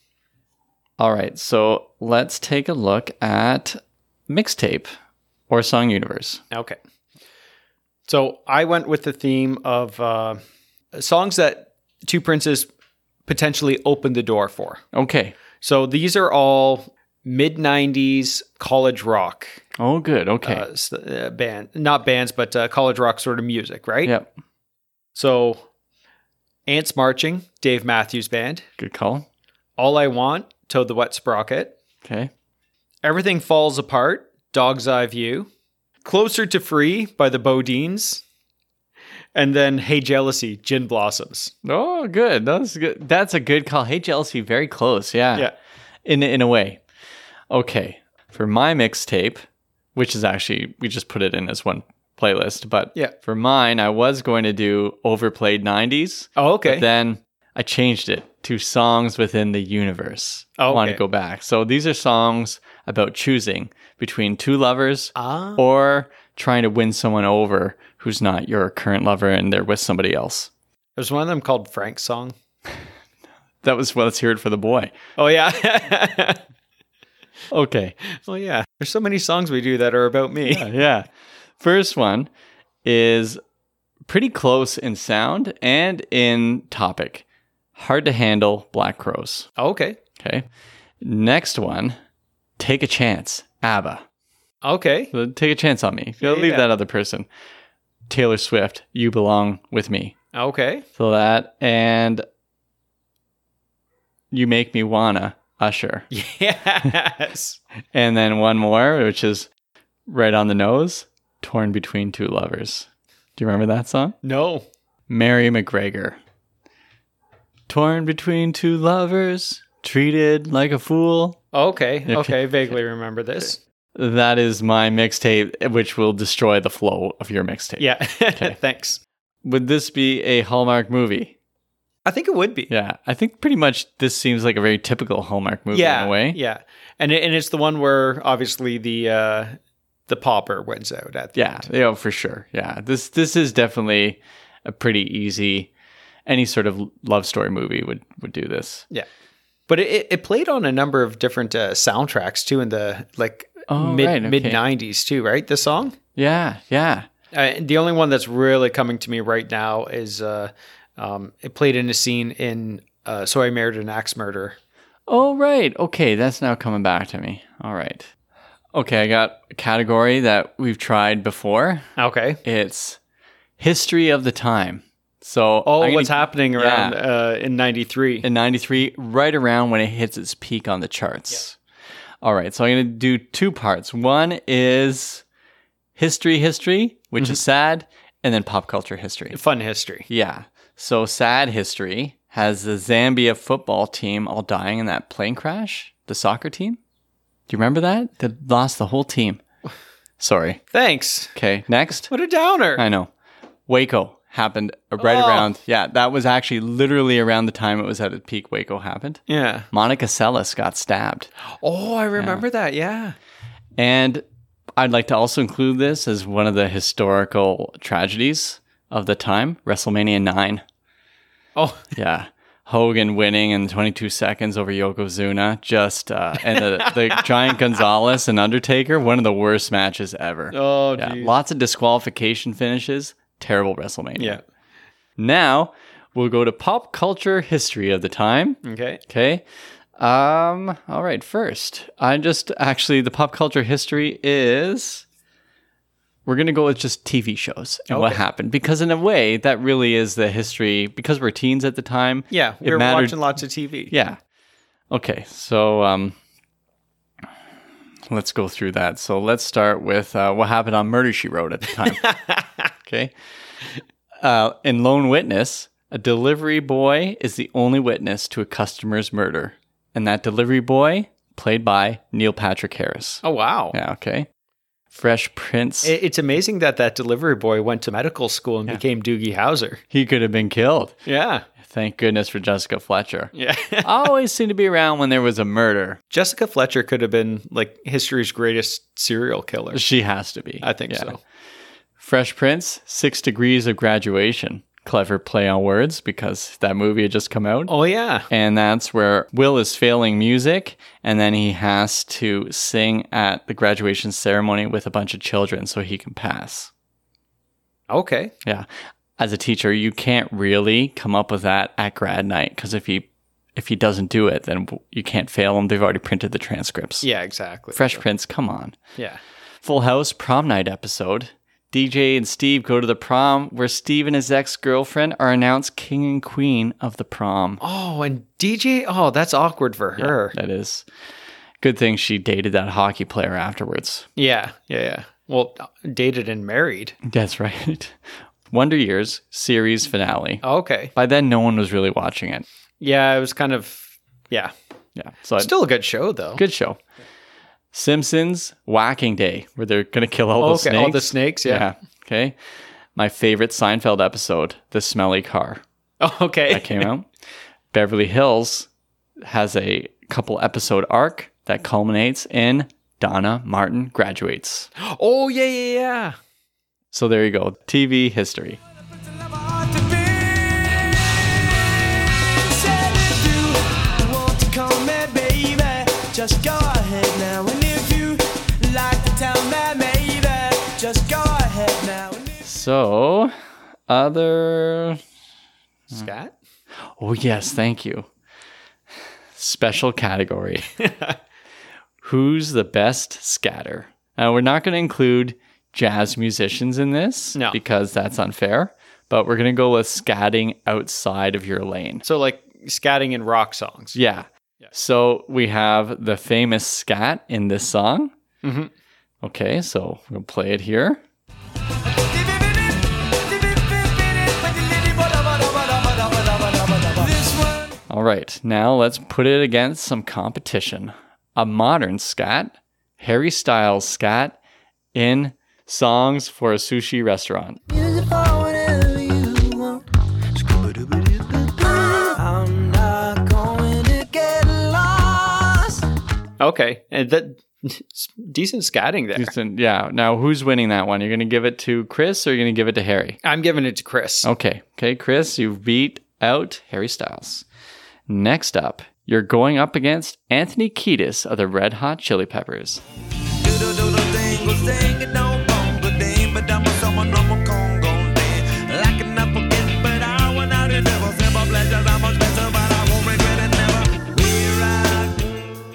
[0.99, 3.77] All right, so let's take a look at
[4.29, 4.87] mixtape
[5.49, 6.41] or song universe.
[6.53, 6.75] Okay.
[8.09, 10.37] So I went with the theme of uh,
[11.01, 11.75] songs that
[12.07, 12.67] Two Princes
[13.29, 14.79] potentially opened the door for.
[14.93, 15.35] Okay.
[15.61, 19.47] So these are all mid 90s college rock
[19.79, 20.29] Oh, good.
[20.29, 20.55] Okay.
[20.57, 24.09] uh, uh, band, not bands, but uh, college rock sort of music, right?
[24.09, 24.37] yep.
[25.15, 25.57] So
[26.67, 28.63] Ants Marching, Dave Matthews Band.
[28.77, 29.29] Good call.
[29.77, 31.77] All I Want, Toad the Wet Sprocket.
[32.05, 32.31] Okay.
[33.05, 35.47] Everything Falls Apart, Dog's Eye View.
[36.05, 38.23] Closer to Free by the BoDeans.
[39.35, 41.53] And then Hey Jealousy, Gin Blossoms.
[41.69, 42.45] Oh, good.
[42.47, 43.09] That's good.
[43.09, 43.85] That's a good call.
[43.85, 45.15] Hey, jealousy, very close.
[45.15, 45.37] Yeah.
[45.39, 45.51] Yeah.
[46.05, 46.81] In in a way.
[47.51, 47.99] Okay.
[48.31, 49.39] For my mixtape,
[49.95, 51.83] which is actually we just put it in as one
[52.17, 53.11] playlist, but Yeah.
[53.23, 56.29] for mine, I was going to do overplayed '90s.
[56.37, 56.75] Oh, okay.
[56.75, 57.19] But then
[57.55, 60.47] I changed it to songs within the universe.
[60.59, 61.43] Oh, I want to go back.
[61.43, 65.55] So these are songs about choosing between two lovers ah.
[65.59, 70.15] or trying to win someone over who's not your current lover and they're with somebody
[70.15, 70.51] else.
[70.95, 72.33] There's one of them called Frank's Song.
[73.63, 74.93] That was well, let's hear it for the boy.
[75.19, 76.33] Oh, yeah.
[77.53, 77.95] Okay.
[78.27, 78.65] well, yeah.
[78.79, 80.57] There's so many songs we do that are about me.
[80.73, 81.05] yeah.
[81.59, 82.29] First one
[82.85, 83.39] is
[84.07, 87.27] pretty close in sound and in topic.
[87.73, 89.49] Hard to handle Black Crowes.
[89.57, 89.97] Oh, okay.
[90.21, 90.45] Okay.
[91.01, 91.95] Next one,
[92.59, 94.01] Take a Chance, ABBA.
[94.65, 95.09] Okay.
[95.13, 96.15] So take a chance on me.
[96.21, 96.57] You'll leave Yeah.
[96.59, 97.27] that other person.
[98.09, 100.17] Taylor Swift, You Belong with Me.
[100.35, 100.83] Okay.
[100.97, 102.25] So that and
[104.31, 106.05] You Make Me Wanna, Usher.
[106.11, 107.61] Yes.
[107.93, 109.49] And then one more, which is
[110.07, 111.07] right on the nose,
[111.43, 112.89] Torn Between Two Lovers.
[113.37, 114.15] Do you remember that song?
[114.23, 114.65] No.
[115.09, 116.15] Mary McGregor.
[117.69, 121.43] Torn between two lovers, treated like a fool.
[121.53, 122.05] Okay.
[122.09, 122.47] Okay.
[122.47, 123.61] Vaguely remember this.
[123.99, 127.81] That is my mixtape, which will destroy the flow of your mixtape.
[127.81, 127.97] Yeah.
[128.55, 129.01] Thanks.
[129.45, 131.39] Would this be a Hallmark movie?
[132.07, 132.67] I think it would be.
[132.71, 136.09] Yeah, I think pretty much this seems like a very typical Hallmark movie yeah, in
[136.09, 136.33] a way.
[136.35, 136.59] Yeah,
[136.99, 139.47] and it, and it's the one where obviously the uh,
[140.07, 141.69] the pauper wins out at the Yeah, end.
[141.71, 142.47] yeah, for sure.
[142.53, 144.23] Yeah, this this is definitely
[144.65, 145.75] a pretty easy.
[146.27, 148.87] Any sort of love story movie would would do this.
[148.89, 149.05] Yeah,
[149.67, 153.48] but it, it played on a number of different uh, soundtracks too in the like
[153.69, 154.29] Oh, mid right, okay.
[154.29, 155.23] mid nineties too.
[155.25, 155.93] Right, the song.
[156.15, 157.05] Yeah, yeah.
[157.37, 160.51] Uh, the only one that's really coming to me right now is uh,
[160.97, 164.55] um, it played in a scene in uh, "So I Married an Axe Murder."
[165.07, 165.77] Oh, right.
[165.79, 167.43] Okay, that's now coming back to me.
[167.63, 168.05] All right.
[168.75, 171.81] Okay, I got a category that we've tried before.
[171.97, 172.37] Okay.
[172.45, 172.99] It's
[173.57, 174.83] history of the time.
[175.21, 176.99] So, Oh, gonna- what's happening around Yeah.
[176.99, 178.19] uh, in '93?
[178.25, 181.57] in 93 right around when it hits its peak on the charts.
[182.21, 183.95] All right, so I'm going to do two parts.
[183.95, 185.25] One is
[185.95, 187.33] history history, which mm-hmm.
[187.33, 187.87] is sad,
[188.25, 189.35] and then pop culture history.
[189.37, 190.05] Fun history.
[190.09, 190.45] Yeah.
[190.75, 196.15] So sad history has the Zambia football team all dying in that plane crash, the
[196.15, 196.75] soccer team.
[196.75, 198.19] Do you remember that?
[198.19, 199.41] They lost the whole team.
[200.19, 200.63] Sorry.
[200.71, 201.29] Thanks.
[201.37, 202.11] Okay, next.
[202.11, 202.77] What a downer.
[202.79, 203.09] I know.
[203.67, 205.29] Waco happened right Oh.
[205.29, 205.61] around.
[205.67, 208.51] Yeah, that was actually literally around the time it was at its peak.
[208.51, 209.21] Waco happened.
[209.27, 209.65] yeah.
[209.71, 211.29] Monica Seles got stabbed.
[211.63, 212.73] Oh, I remember that.
[212.73, 213.13] Yeah.
[213.77, 214.23] And
[214.77, 219.59] I'd like to also include this as one of the historical tragedies of the time
[219.67, 220.63] WrestleMania 9.
[221.57, 222.27] Oh, Yeah.
[222.65, 225.59] Hogan winning in 22 seconds over Yokozuna.
[225.63, 230.51] Just, uh, and the, the Giant Gonzalez and Undertaker, one of the worst matches ever.
[230.55, 231.15] oh, yeah.
[231.15, 231.25] geez.
[231.27, 233.15] Lots of disqualification finishes.
[233.41, 234.21] Terrible WrestleMania.
[234.23, 234.41] Yeah.
[235.17, 235.73] Now
[236.15, 238.57] we'll go to pop culture history of the time.
[238.67, 238.99] Okay.
[239.11, 239.45] Okay.
[239.99, 245.07] Um, all right, first, I just actually the pop culture history is
[246.25, 248.51] we're gonna go with just TV shows and what happened.
[248.53, 252.23] Because in a way, that really is the history because we're teens at the time.
[252.31, 253.89] Yeah, we were mattered- watching lots of TV.
[253.91, 254.17] Yeah.
[254.93, 256.13] Okay, so um
[258.11, 258.99] let's go through that.
[258.99, 261.95] So let's start with uh, what happened on Murder She Wrote at the time.
[262.89, 263.11] okay.
[264.23, 269.55] Uh, in Lone Witness, a delivery boy is the only witness to a customer's murder.
[269.95, 273.21] And that delivery boy, played by Neil Patrick Harris.
[273.23, 273.71] Oh wow.
[273.75, 274.29] Yeah, okay.
[274.91, 275.87] Fresh Prince.
[275.87, 279.79] It's amazing that that delivery boy went to medical school and became Doogie Howser.
[279.89, 280.95] he could have been killed.
[281.05, 281.45] Yeah.
[281.65, 283.31] Thank goodness for Jessica Fletcher.
[283.33, 283.55] Yeah.
[283.85, 286.01] Always seemed to be around when there was a murder.
[286.11, 289.79] Jessica Fletcher could have been like history's greatest serial killer.
[289.79, 290.59] She has to be.
[290.63, 290.99] I think Yeah.
[291.01, 291.21] so.
[291.99, 294.63] Fresh Prince, Six Degrees of Graduation.
[294.85, 297.67] Clever play on words because that movie had just come out.
[297.69, 298.23] Oh yeah.
[298.31, 303.53] And that's where Will is failing music, and then he has to sing at the
[303.55, 306.73] graduation ceremony with a bunch of children so he can pass.
[307.91, 308.33] Okay.
[308.47, 308.65] Yeah.
[309.19, 312.87] as a teacher, you can't really come up with that at grad night because if
[312.87, 313.11] he
[313.57, 315.67] if he doesn't do it, then you can't fail him.
[315.69, 317.03] They've already printed the transcripts.
[317.03, 317.75] Yeah, exactly.
[317.75, 318.75] Fresh Prince, come on.
[318.97, 319.19] Yeah.
[319.61, 321.31] Full House prom night episode.
[321.73, 325.77] DJ and Steve go to the prom where Steve and his ex girlfriend are announced
[325.77, 327.59] king and queen of the prom.
[327.61, 328.85] Oh, and DJ.
[328.89, 330.33] Oh, that's awkward for her.
[330.35, 330.85] That is
[331.61, 334.07] good thing she dated that hockey player afterwards.
[334.15, 335.05] Yeah, yeah, yeah.
[335.27, 335.55] Well,
[335.93, 336.93] dated and married.
[337.05, 337.93] That's right.
[338.53, 340.41] Wonder Years series finale.
[340.43, 340.91] Oh, okay.
[340.95, 342.47] By then, no one was really watching it.
[342.79, 343.85] Yeah, it was kind of.
[344.31, 344.53] Yeah.
[344.95, 345.11] Yeah.
[345.23, 346.35] So Still a good show, though.
[346.37, 346.79] good show.
[347.83, 350.63] Simpsons Whacking Day, where they're going to kill all Oh, the okay.
[350.71, 350.77] snakes.
[350.85, 351.45] All the snakes.
[351.45, 351.75] Yeah.
[352.05, 352.35] Okay.
[352.97, 355.63] My favorite Seinfeld episode, The Smelly Car.
[356.01, 356.53] Oh, okay.
[356.53, 357.05] that came out.
[357.73, 358.69] Beverly Hills
[359.25, 362.69] has a couple episode arc that culminates in
[363.01, 364.71] Donna Martin graduates.
[365.01, 366.13] Oh, yeah, yeah, yeah.
[366.93, 367.57] So there you go.
[367.67, 368.61] TV history.
[376.13, 376.58] Just go
[382.69, 383.31] So,
[383.89, 384.99] other.
[385.87, 386.37] Scat?
[387.01, 388.05] Oh, yes, thank you.
[389.35, 390.63] Special category.
[392.03, 393.87] Who's the best scatter?
[394.19, 395.35] Now, we're not going to include
[395.73, 397.51] jazz musicians in this No.
[397.53, 398.75] because that's unfair,
[399.09, 402.03] but we're going to go with scatting outside of your lane.
[402.03, 403.97] So, like scatting in rock songs.
[403.97, 404.27] Yeah.
[404.73, 408.11] So we have the famous scat in this song.
[408.45, 408.69] Mhm.
[409.25, 411.01] Okay, so we'll play it here.
[417.99, 420.93] All right, now let's put it against some competition.
[421.35, 422.57] A modern scat,
[422.99, 424.39] Harry Styles scat
[424.95, 425.33] in
[425.67, 427.61] songs for a sushi restaurant.
[432.21, 435.85] I'm not going to get lost.
[436.41, 436.83] Okay.
[436.93, 437.43] And that
[438.31, 439.19] decent scatting there.
[439.19, 441.01] Decent- Yeah, now who's winning that one?
[441.01, 443.19] You're going to give it to Chris or you're going to give it to Harry?
[443.25, 444.25] I'm giving it to Chris.
[444.25, 447.45] Okay, okay, Chris, you've beat out Harry Styles.
[448.11, 452.81] Next up, you're going up against Anthony Kiedis of the Red Hot Chili Peppers.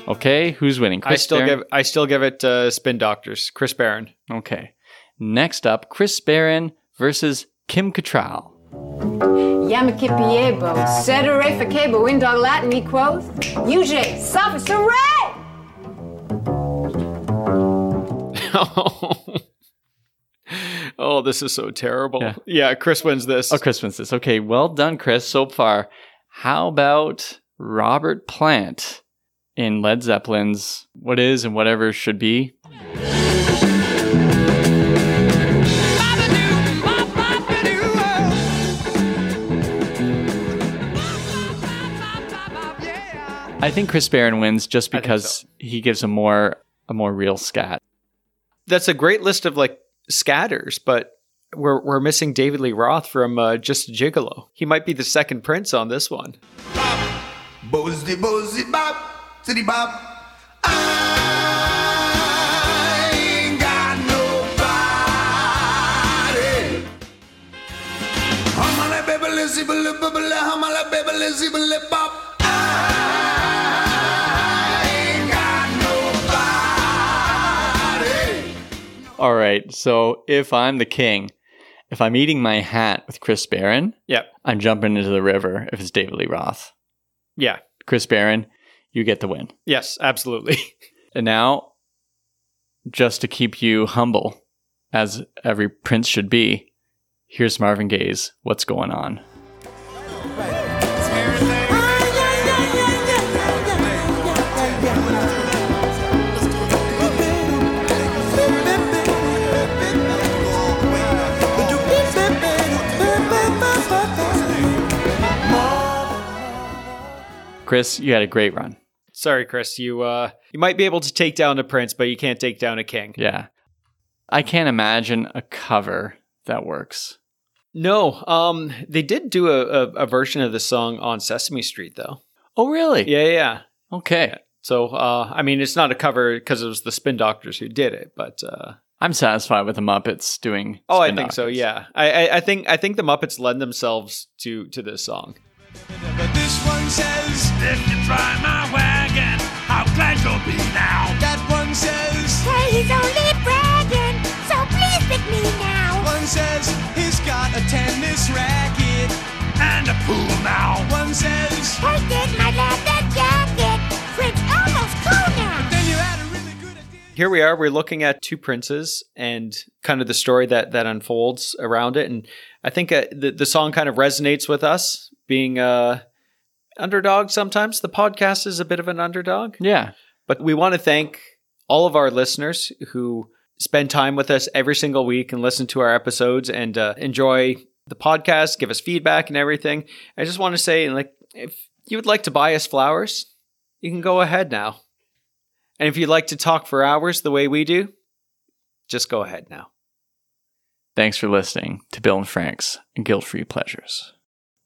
[0.07, 1.01] Okay, who's winning?
[1.03, 1.59] I still Barron?
[1.59, 3.51] give I still give it uh, Spin Doctors.
[3.51, 4.09] Chris Barron.
[4.31, 4.73] Okay.
[5.19, 8.52] Next up, Chris Barron versus Kim Cattrall.
[9.73, 13.25] Yamakipiebo, Sedere Fakebo, Windog Latin equals
[13.65, 15.39] UJ, Sophis Hooray!
[20.99, 22.21] oh, this is so terrible.
[22.21, 22.35] Yeah.
[22.45, 23.51] Yeah, Chris wins this.
[23.51, 24.13] Oh, Chris wins this.
[24.13, 25.89] Okay, well done, Chris, so far.
[26.29, 29.01] How about Robert Plant
[29.55, 32.53] in Led Zeppelin's What Is and Whatever Should Be?
[43.63, 45.47] I think Chris Barron wins just because so.
[45.57, 46.57] he gives a more
[46.89, 47.81] a more real scat.
[48.67, 51.17] That's a great list of like scatters, but
[51.55, 54.49] we're we're missing David Lee Roth from uh, Just a Gigolo.
[54.51, 56.35] He might be the second Prince on this one.
[57.71, 58.97] Bozy, bozy, bop,
[59.45, 59.97] city bop.
[60.65, 61.61] I
[63.13, 63.63] ain't
[79.23, 81.31] All right, so if I'm the king,
[81.89, 84.25] if I'm eating my hat with Chris Barron, Yep.
[84.43, 86.73] I'm jumping into the river if it's David Lee Roth.
[87.37, 87.59] Yeah.
[87.85, 88.47] Chris Barron,
[88.91, 89.49] you get the win.
[89.65, 90.57] Yes, absolutely.
[91.15, 91.73] And now,
[92.89, 94.41] just to keep you humble,
[94.91, 96.73] as every prince should be,
[97.27, 99.21] here's Marvin Gaye's What's Going On.
[117.73, 118.77] Chris, you had a great run.
[119.13, 119.79] Sorry, Chris.
[119.79, 122.59] You uh you might be able to take down a prince, but you can't take
[122.59, 123.15] down a king.
[123.17, 123.47] Yeah.
[124.29, 127.17] I can't imagine a cover that works.
[127.73, 128.23] No.
[128.27, 132.21] Um they did do a, a, a version of the song on Sesame Street though.
[132.55, 133.09] Oh, really?
[133.09, 133.59] Yeah, yeah, yeah.
[133.91, 134.37] Okay.
[134.61, 137.69] So uh I mean it's not a cover because it was the Spin Doctors who
[137.69, 140.79] did it, but uh I'm satisfied with the Muppets doing.
[140.87, 141.47] Oh, I think so.
[141.47, 145.37] Yeah, I, I, I think I think the Muppets lend themselves to to this song.
[146.17, 151.09] But this one says, If you try my wagon, how glad you'll be now.
[151.19, 155.99] That one says, Hey, he's only bragging, so please pick me now.
[156.05, 159.09] One says, He's got a tennis racket
[159.57, 160.85] and a pool now.
[160.93, 163.79] One says, Take it, my leather jacket.
[164.13, 165.65] Fritz almost cool now.
[165.73, 166.53] Then you had a really.
[167.15, 167.57] Here we are.
[167.57, 172.09] We're looking at two princes and kind of the story that that unfolds around it,
[172.09, 172.27] and
[172.63, 176.01] I think uh, the the song kind of resonates with us being uh
[176.77, 177.29] underdog.
[177.29, 179.55] Sometimes the podcast is a bit of an underdog.
[179.59, 179.91] Yeah.
[180.27, 181.19] But we want to thank
[181.67, 185.79] all of our listeners who spend time with us every single week and listen to
[185.79, 187.55] our episodes and uh, enjoy
[187.87, 189.85] the podcast, give us feedback and everything.
[190.17, 191.55] I just want to say, like, if
[191.85, 193.35] you would like to buy us flowers,
[193.81, 194.77] you can go ahead now.
[195.79, 197.91] And if you'd like to talk for hours the way we do,
[198.87, 199.67] just go ahead now.
[200.95, 204.13] Thanks for listening to Bill and Frank's Guilt Free Pleasures.